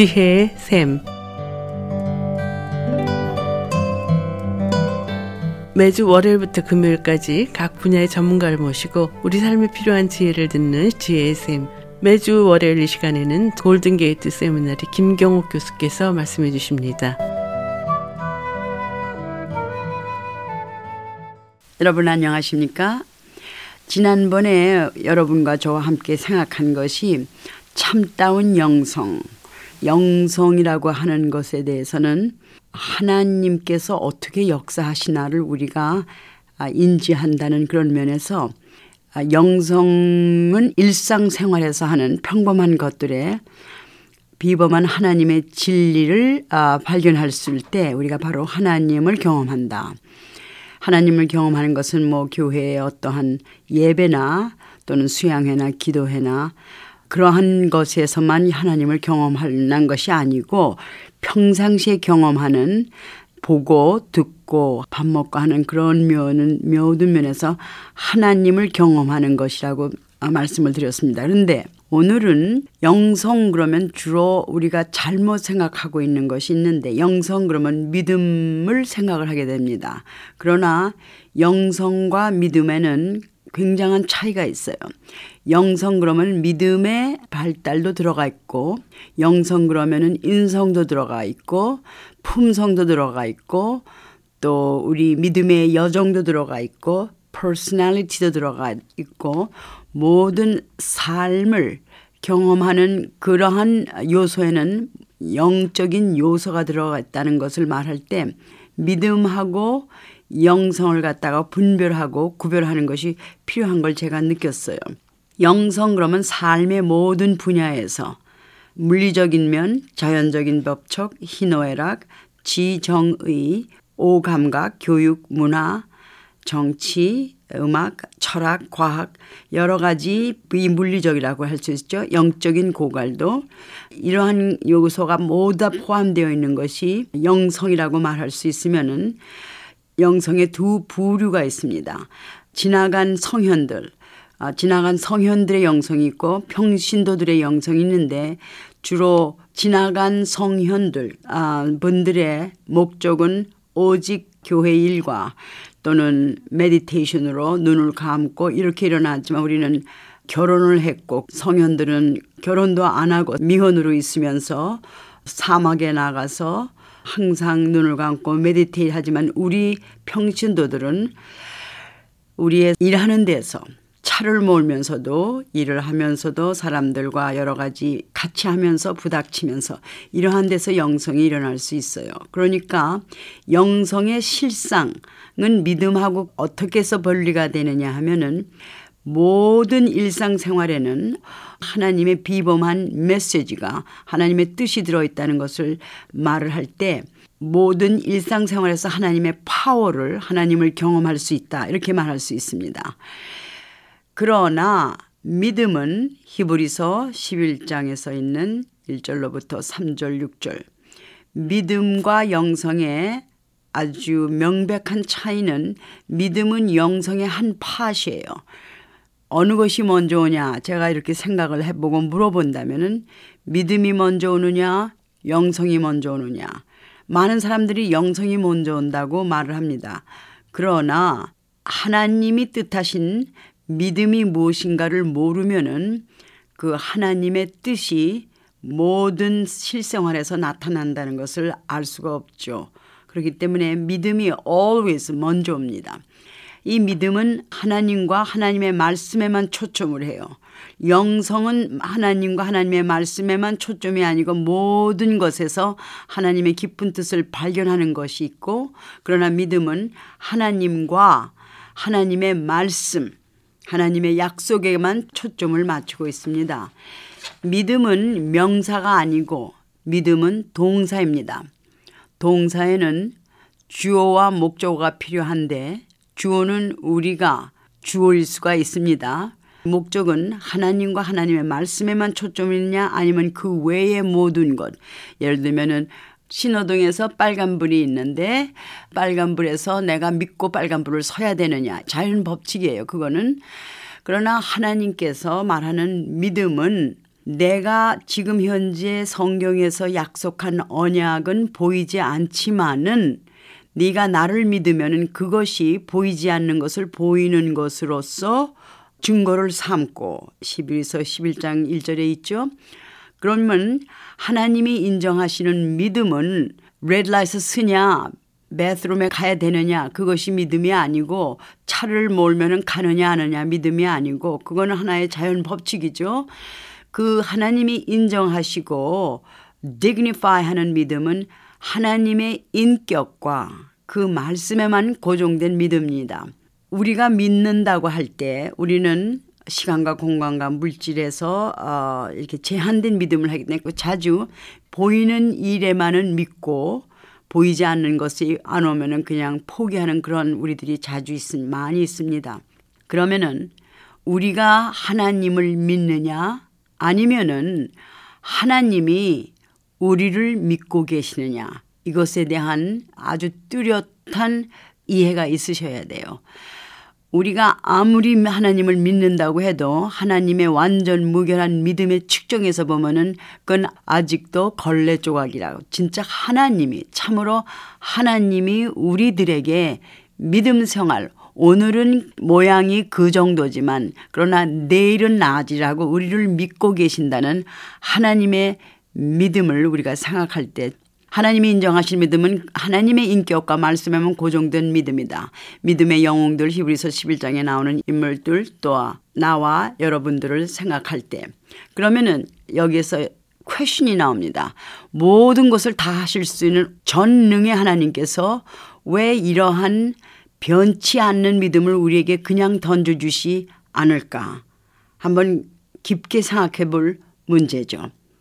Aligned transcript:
지혜의 0.00 0.54
샘. 0.56 0.98
매주 5.74 6.08
월요일부터 6.08 6.64
금요일까지 6.64 7.50
각 7.52 7.78
분야의 7.78 8.08
전문가를 8.08 8.56
모시고 8.56 9.10
우리 9.22 9.40
삶에 9.40 9.70
필요한 9.72 10.08
지혜를 10.08 10.48
듣는 10.48 10.88
지혜의 10.98 11.34
샘. 11.34 11.66
매주 12.00 12.46
월요일 12.46 12.78
이 12.78 12.86
시간에는 12.86 13.50
골든게이트 13.62 14.30
세미나리 14.30 14.78
김경옥 14.90 15.50
교수께서 15.52 16.14
말씀해 16.14 16.50
주십니다. 16.50 17.18
여러분 21.78 22.08
안녕하십니까? 22.08 23.02
지난번에 23.86 24.88
여러분과 25.04 25.58
저와 25.58 25.80
함께 25.80 26.16
생각한 26.16 26.72
것이 26.72 27.26
참다운 27.74 28.56
영성, 28.56 29.20
영성이라고 29.84 30.90
하는 30.90 31.30
것에 31.30 31.64
대해서는 31.64 32.32
하나님께서 32.72 33.96
어떻게 33.96 34.48
역사하시나를 34.48 35.40
우리가 35.40 36.06
인지한다는 36.72 37.66
그런 37.66 37.92
면에서 37.92 38.50
영성은 39.32 40.74
일상생활에서 40.76 41.86
하는 41.86 42.18
평범한 42.22 42.78
것들에 42.78 43.40
비범한 44.38 44.84
하나님의 44.84 45.48
진리를 45.50 46.44
발견할 46.84 47.30
때 47.70 47.92
우리가 47.92 48.18
바로 48.18 48.44
하나님을 48.44 49.16
경험한다. 49.16 49.94
하나님을 50.78 51.28
경험하는 51.28 51.74
것은 51.74 52.08
뭐 52.08 52.26
교회의 52.30 52.78
어떠한 52.78 53.38
예배나 53.70 54.56
또는 54.86 55.08
수양회나 55.08 55.72
기도회나 55.78 56.54
그러한 57.10 57.70
것에서만 57.70 58.50
하나님을 58.50 59.00
경험하는 59.00 59.86
것이 59.86 60.12
아니고 60.12 60.78
평상시에 61.20 61.98
경험하는 61.98 62.86
보고 63.42 64.06
듣고 64.12 64.84
밥 64.90 65.06
먹고 65.06 65.38
하는 65.38 65.64
그런 65.64 66.06
면은 66.06 66.60
모든 66.62 67.12
면에서 67.12 67.58
하나님을 67.94 68.70
경험하는 68.72 69.36
것이라고 69.36 69.90
말씀을 70.20 70.72
드렸습니다. 70.72 71.22
그런데 71.22 71.64
오늘은 71.88 72.62
영성 72.84 73.50
그러면 73.50 73.90
주로 73.92 74.44
우리가 74.46 74.84
잘못 74.92 75.38
생각하고 75.38 76.02
있는 76.02 76.28
것이 76.28 76.52
있는데 76.52 76.96
영성 76.96 77.48
그러면 77.48 77.90
믿음을 77.90 78.84
생각을 78.84 79.28
하게 79.28 79.46
됩니다. 79.46 80.04
그러나 80.36 80.92
영성과 81.38 82.30
믿음에는 82.30 83.22
굉장한 83.52 84.06
차이가 84.06 84.44
있어요. 84.44 84.76
영성 85.48 86.00
그러면 86.00 86.42
믿음의 86.42 87.18
발달도 87.30 87.94
들어가 87.94 88.26
있고 88.26 88.76
영성 89.18 89.66
그러면은 89.66 90.16
인성도 90.22 90.86
들어가 90.86 91.24
있고 91.24 91.80
품성도 92.22 92.86
들어가 92.86 93.26
있고 93.26 93.82
또 94.40 94.82
우리 94.84 95.16
믿음의 95.16 95.74
여정도 95.74 96.22
들어가 96.22 96.60
있고 96.60 97.10
personality도 97.32 98.30
들어가 98.30 98.74
있고 98.96 99.48
모든 99.92 100.60
삶을 100.78 101.80
경험하는 102.22 103.12
그러한 103.18 103.86
요소에는 104.10 104.88
영적인 105.34 106.18
요소가 106.18 106.64
들어가 106.64 106.98
있다는 106.98 107.38
것을 107.38 107.66
말할 107.66 107.98
때 107.98 108.34
믿음하고 108.74 109.88
영성을 110.42 111.00
갖다가 111.02 111.48
분별하고 111.48 112.36
구별하는 112.36 112.86
것이 112.86 113.16
필요한 113.46 113.82
걸 113.82 113.94
제가 113.94 114.20
느꼈어요. 114.20 114.78
영성 115.40 115.94
그러면 115.94 116.22
삶의 116.22 116.82
모든 116.82 117.36
분야에서 117.38 118.18
물리적인 118.74 119.50
면, 119.50 119.82
자연적인 119.94 120.62
법칙, 120.62 121.10
희노애락, 121.20 122.00
지정의, 122.44 123.66
오감각, 123.96 124.76
교육, 124.80 125.24
문화, 125.28 125.84
정치, 126.44 127.36
음악, 127.54 127.96
철학, 128.18 128.70
과학 128.70 129.12
여러 129.52 129.76
가지 129.76 130.40
비물리적이라고 130.48 131.46
할 131.46 131.58
수 131.58 131.72
있죠. 131.72 132.04
영적인 132.10 132.72
고갈도 132.72 133.42
이러한 133.90 134.58
요소가 134.68 135.18
모두 135.18 135.58
다 135.58 135.70
포함되어 135.70 136.30
있는 136.30 136.54
것이 136.54 137.06
영성이라고 137.22 137.98
말할 137.98 138.30
수 138.30 138.48
있으면은 138.48 139.16
영성의 140.00 140.52
두 140.52 140.84
부류가 140.88 141.44
있습니다. 141.44 142.08
지나간 142.52 143.16
성현들, 143.16 143.90
아, 144.38 144.52
지나간 144.52 144.96
성현들의 144.96 145.64
영성이 145.64 146.06
있고 146.06 146.44
평신도들의 146.48 147.40
영성이 147.40 147.82
있는데 147.82 148.38
주로 148.82 149.38
지나간 149.52 150.24
성현들 150.24 151.12
아, 151.28 151.70
분들의 151.80 152.52
목적은 152.66 153.46
오직 153.74 154.30
교회 154.44 154.74
일과 154.74 155.34
또는 155.82 156.36
메디테이션으로 156.50 157.58
눈을 157.58 157.92
감고 157.92 158.50
이렇게 158.50 158.86
일어났지만 158.86 159.42
우리는 159.42 159.82
결혼을 160.26 160.80
했고 160.80 161.26
성현들은 161.30 162.18
결혼도 162.42 162.84
안 162.84 163.12
하고 163.12 163.34
미혼으로 163.40 163.92
있으면서 163.92 164.80
사막에 165.24 165.92
나가서 165.92 166.70
항상 167.02 167.72
눈을 167.72 167.96
감고 167.96 168.34
메디테이트 168.34 168.92
하지만 168.92 169.32
우리 169.34 169.76
평신도들은 170.06 171.12
우리의 172.36 172.74
일하는 172.78 173.24
데서 173.24 173.60
차를 174.02 174.40
몰면서도 174.40 175.44
일을 175.52 175.80
하면서도 175.80 176.54
사람들과 176.54 177.36
여러 177.36 177.54
가지 177.54 178.02
같이 178.12 178.48
하면서 178.48 178.94
부닥치면서 178.94 179.78
이러한 180.12 180.48
데서 180.48 180.76
영성이 180.76 181.26
일어날 181.26 181.58
수 181.58 181.74
있어요. 181.74 182.08
그러니까 182.30 183.02
영성의 183.50 184.22
실상은 184.22 184.94
믿음하고 185.64 186.30
어떻게 186.36 186.80
해서 186.80 187.02
분리가 187.02 187.48
되느냐 187.48 187.94
하면은 187.94 188.48
모든 189.02 189.88
일상생활에는 189.88 191.16
하나님의 191.60 192.22
비범한 192.22 192.90
메시지가 192.92 193.84
하나님의 194.04 194.56
뜻이 194.56 194.82
들어있다는 194.82 195.38
것을 195.38 195.78
말을 196.12 196.50
할 196.50 196.66
때 196.66 197.02
모든 197.42 197.98
일상생활에서 197.98 198.90
하나님의 198.90 199.38
파워를 199.46 200.18
하나님을 200.18 200.74
경험할 200.74 201.18
수 201.18 201.32
있다. 201.32 201.68
이렇게 201.68 201.94
말할 201.94 202.18
수 202.18 202.34
있습니다. 202.34 202.96
그러나 204.12 204.94
믿음은 205.22 206.10
히브리서 206.24 207.10
11장에 207.12 207.96
서 207.96 208.12
있는 208.12 208.62
1절로부터 208.88 209.60
3절, 209.62 210.28
6절. 210.28 210.62
믿음과 211.32 212.30
영성의 212.30 213.24
아주 213.72 214.28
명백한 214.30 215.04
차이는 215.06 215.76
믿음은 216.06 216.74
영성의 216.74 217.26
한 217.26 217.56
파트예요. 217.58 218.24
어느 219.30 219.56
것이 219.56 219.82
먼저 219.82 220.20
오냐 220.20 220.58
제가 220.58 220.90
이렇게 220.90 221.14
생각을 221.14 221.64
해보고 221.64 222.02
물어본다면은 222.02 223.06
믿음이 223.44 223.92
먼저 223.92 224.32
오느냐 224.32 224.94
영성이 225.26 225.78
먼저 225.78 226.12
오느냐 226.12 226.46
많은 227.06 227.40
사람들이 227.40 227.90
영성이 227.92 228.36
먼저 228.36 228.76
온다고 228.76 229.24
말을 229.24 229.56
합니다. 229.56 230.04
그러나 230.50 231.32
하나님이 231.64 232.52
뜻하신 232.52 233.26
믿음이 233.66 234.24
무엇인가를 234.24 235.04
모르면은 235.04 236.06
그 236.56 236.74
하나님의 236.76 237.52
뜻이 237.62 238.28
모든 238.60 239.44
실생활에서 239.46 240.36
나타난다는 240.36 241.16
것을 241.16 241.52
알 241.66 241.84
수가 241.84 242.14
없죠. 242.14 242.70
그렇기 243.06 243.38
때문에 243.38 243.76
믿음이 243.76 244.30
always 244.46 245.12
먼저 245.12 245.54
옵니다. 245.54 246.00
이 246.64 246.78
믿음은 246.78 247.44
하나님과 247.50 248.22
하나님의 248.22 248.72
말씀에만 248.72 249.50
초점을 249.50 250.02
해요. 250.02 250.28
영성은 250.86 251.80
하나님과 251.80 252.42
하나님의 252.42 252.82
말씀에만 252.82 253.58
초점이 253.58 254.04
아니고 254.04 254.34
모든 254.34 255.18
것에서 255.18 255.76
하나님의 256.06 256.54
깊은 256.54 256.92
뜻을 256.92 257.30
발견하는 257.30 257.94
것이 257.94 258.24
있고 258.24 258.72
그러나 259.02 259.30
믿음은 259.30 259.92
하나님과 260.18 261.32
하나님의 261.74 262.34
말씀, 262.34 263.12
하나님의 263.66 264.18
약속에만 264.18 265.08
초점을 265.14 265.62
맞추고 265.64 266.08
있습니다. 266.08 266.70
믿음은 267.42 268.32
명사가 268.32 268.96
아니고 268.96 269.54
믿음은 269.84 270.50
동사입니다. 270.52 271.44
동사에는 272.18 273.14
주어와 273.68 274.30
목적어가 274.30 274.98
필요한데 274.98 275.86
주어는 276.20 276.76
우리가 276.82 277.50
주어일 277.80 278.26
수가 278.26 278.54
있습니다. 278.54 279.38
목적은 279.62 280.34
하나님과 280.34 281.00
하나님의 281.00 281.44
말씀에만 281.44 282.12
초점이냐 282.12 282.90
아니면 282.92 283.32
그 283.32 283.50
외의 283.62 284.02
모든 284.02 284.54
것. 284.54 284.74
예를 285.22 285.40
들면은 285.40 285.88
신호등에서 286.28 287.08
빨간불이 287.16 287.80
있는데 287.84 288.52
빨간불에서 288.94 289.80
내가 289.80 290.10
믿고 290.10 290.52
빨간불을 290.52 291.02
서야 291.02 291.32
되느냐. 291.32 291.80
자연 291.86 292.22
법칙이에요. 292.22 292.84
그거는. 292.84 293.38
그러나 294.02 294.38
하나님께서 294.38 295.42
말하는 295.42 296.20
믿음은 296.20 296.96
내가 297.24 297.98
지금 298.04 298.42
현재 298.42 299.06
성경에서 299.06 299.94
약속한 299.94 300.60
언약은 300.68 301.54
보이지 301.54 301.98
않지만은 301.98 303.20
네가 303.74 304.08
나를 304.08 304.44
믿으면 304.44 305.12
그것이 305.12 305.84
보이지 305.86 306.30
않는 306.30 306.58
것을 306.58 306.90
보이는 306.90 307.54
것으로서 307.54 308.54
증거를 309.00 309.50
삼고 309.50 310.28
11서 310.40 311.02
11장 311.02 311.68
1절에 311.70 312.00
있죠. 312.16 312.50
그러면 313.18 313.80
하나님이 314.16 314.78
인정하시는 314.78 315.76
믿음은 315.76 316.52
레드라이트 316.82 317.38
쓰냐 317.38 318.10
베스룸에 318.56 319.08
가야 319.10 319.36
되느냐 319.36 319.88
그것이 319.90 320.32
믿음이 320.32 320.72
아니고 320.72 321.38
차를 321.66 322.08
몰면은 322.08 322.62
가느냐 322.66 323.10
하느냐 323.10 323.44
믿음이 323.44 323.86
아니고 323.86 324.38
그거는 324.38 324.74
하나의 324.74 325.08
자연 325.08 325.42
법칙이죠. 325.42 326.26
그 326.90 327.20
하나님이 327.20 327.84
인정하시고 327.86 329.22
dignify 329.78 330.42
하는 330.42 330.74
믿음은 330.74 331.26
하나님의 331.60 332.46
인격과 332.52 333.50
그 333.86 333.98
말씀에만 333.98 334.96
고정된 334.96 335.56
믿음입니다. 335.56 336.26
우리가 336.70 337.10
믿는다고 337.10 337.88
할 337.88 338.08
때 338.08 338.50
우리는 338.56 339.20
시간과 339.46 339.96
공간과 339.96 340.50
물질에서 340.50 341.52
어, 341.58 342.08
이렇게 342.12 342.38
제한된 342.38 342.98
믿음을 342.98 343.30
하기 343.32 343.46
때문에 343.46 343.60
자주 343.74 344.28
보이는 344.70 345.34
일에만은 345.34 346.14
믿고 346.14 346.84
보이지 347.28 347.64
않는 347.64 347.96
것이 347.96 348.38
안 348.44 348.66
오면은 348.66 349.04
그냥 349.04 349.40
포기하는 349.46 350.02
그런 350.02 350.32
우리들이 350.32 350.78
자주 350.78 351.12
있, 351.12 351.36
많이 351.38 351.82
있습니다. 351.82 352.40
그러면은 352.86 353.50
우리가 354.04 354.70
하나님을 354.72 355.56
믿느냐 355.56 356.48
아니면은 356.78 357.68
하나님이 358.20 359.32
우리를 359.80 360.36
믿고 360.36 360.84
계시느냐 360.84 361.48
이것에 361.84 362.26
대한 362.26 362.82
아주 362.94 363.30
뚜렷한 363.48 364.50
이해가 364.86 365.26
있으셔야 365.26 365.84
돼요. 365.84 366.20
우리가 367.10 367.58
아무리 367.62 368.14
하나님을 368.14 368.76
믿는다고 368.76 369.42
해도 369.42 369.84
하나님의 369.84 370.46
완전 370.46 371.10
무결한 371.10 371.64
믿음의 371.64 372.06
측정에서 372.06 372.66
보면은 372.66 373.16
그건 373.44 373.66
아직도 373.84 374.50
걸레 374.50 374.98
조각이라고 374.98 375.60
진짜 375.70 376.02
하나님이 376.06 376.84
참으로 376.92 377.42
하나님이 377.80 378.66
우리들에게 378.76 379.80
믿음 380.16 380.64
생활 380.64 381.10
오늘은 381.34 382.12
모양이 382.20 382.88
그 382.90 383.10
정도지만 383.10 383.92
그러나 384.12 384.44
내일은 384.44 385.16
나아지라고 385.16 385.86
우리를 385.86 386.28
믿고 386.28 386.74
계신다는 386.74 387.44
하나님의 387.80 388.58
믿음을 388.92 389.66
우리가 389.66 389.94
생각할 389.94 390.46
때 390.46 390.72
하나님이 391.10 391.50
인정하신 391.50 391.98
믿음은 391.98 392.46
하나님의 392.54 393.10
인격과 393.10 393.56
말씀에만 393.56 394.14
고정된 394.14 394.72
믿음이다. 394.72 395.32
믿음의 395.62 396.04
영웅들 396.04 396.50
히브리서 396.50 396.88
11장에 396.88 397.42
나오는 397.42 397.80
인물들 397.86 398.46
또한 398.60 398.94
나와 399.12 399.74
여러분들을 399.80 400.46
생각할 400.46 401.00
때 401.00 401.24
그러면은 401.74 402.26
여기에서 402.54 403.08
퀘션이 403.48 403.96
나옵니다. 403.96 404.54
모든 404.90 405.50
것을 405.50 405.72
다 405.72 405.90
하실 405.90 406.24
수 406.24 406.46
있는 406.46 406.76
전능의 406.84 407.54
하나님께서 407.54 408.44
왜 408.84 409.14
이러한 409.14 409.94
변치 410.38 411.00
않는 411.00 411.40
믿음을 411.40 411.74
우리에게 411.74 412.18
그냥 412.18 412.60
던져주시 412.60 413.48
않을까? 413.72 414.44
한번 414.96 415.44
깊게 415.82 416.22
생각해 416.22 416.70
볼 416.70 417.00
문제죠. 417.26 417.90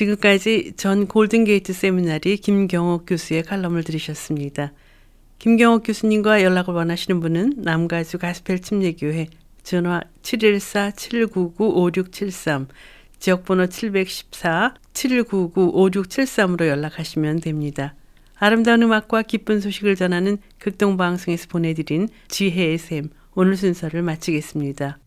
지금까지 0.00 0.72
전 0.76 1.06
골든게이트 1.06 1.72
세미나리 1.74 2.38
김경옥 2.38 3.04
교수의 3.06 3.42
칼럼을 3.42 3.84
들으셨습니다. 3.84 4.72
김경옥 5.38 5.82
교수님과 5.84 6.42
연락을 6.42 6.72
원하시는 6.72 7.20
분은 7.20 7.56
남가주 7.58 8.16
가스펠 8.16 8.60
침례교회 8.60 9.26
전화 9.62 10.00
714-799-5673 10.22 12.68
지역번호 13.18 13.66
714-799-5673으로 13.66 16.66
연락하시면 16.66 17.40
됩니다. 17.40 17.94
아름다운 18.36 18.82
음악과 18.82 19.20
기쁜 19.20 19.60
소식을 19.60 19.96
전하는 19.96 20.38
극동방송에서 20.60 21.48
보내드린 21.50 22.08
지혜의 22.28 22.78
샘 22.78 23.10
오늘 23.34 23.58
순서를 23.58 24.00
마치겠습니다. 24.00 24.98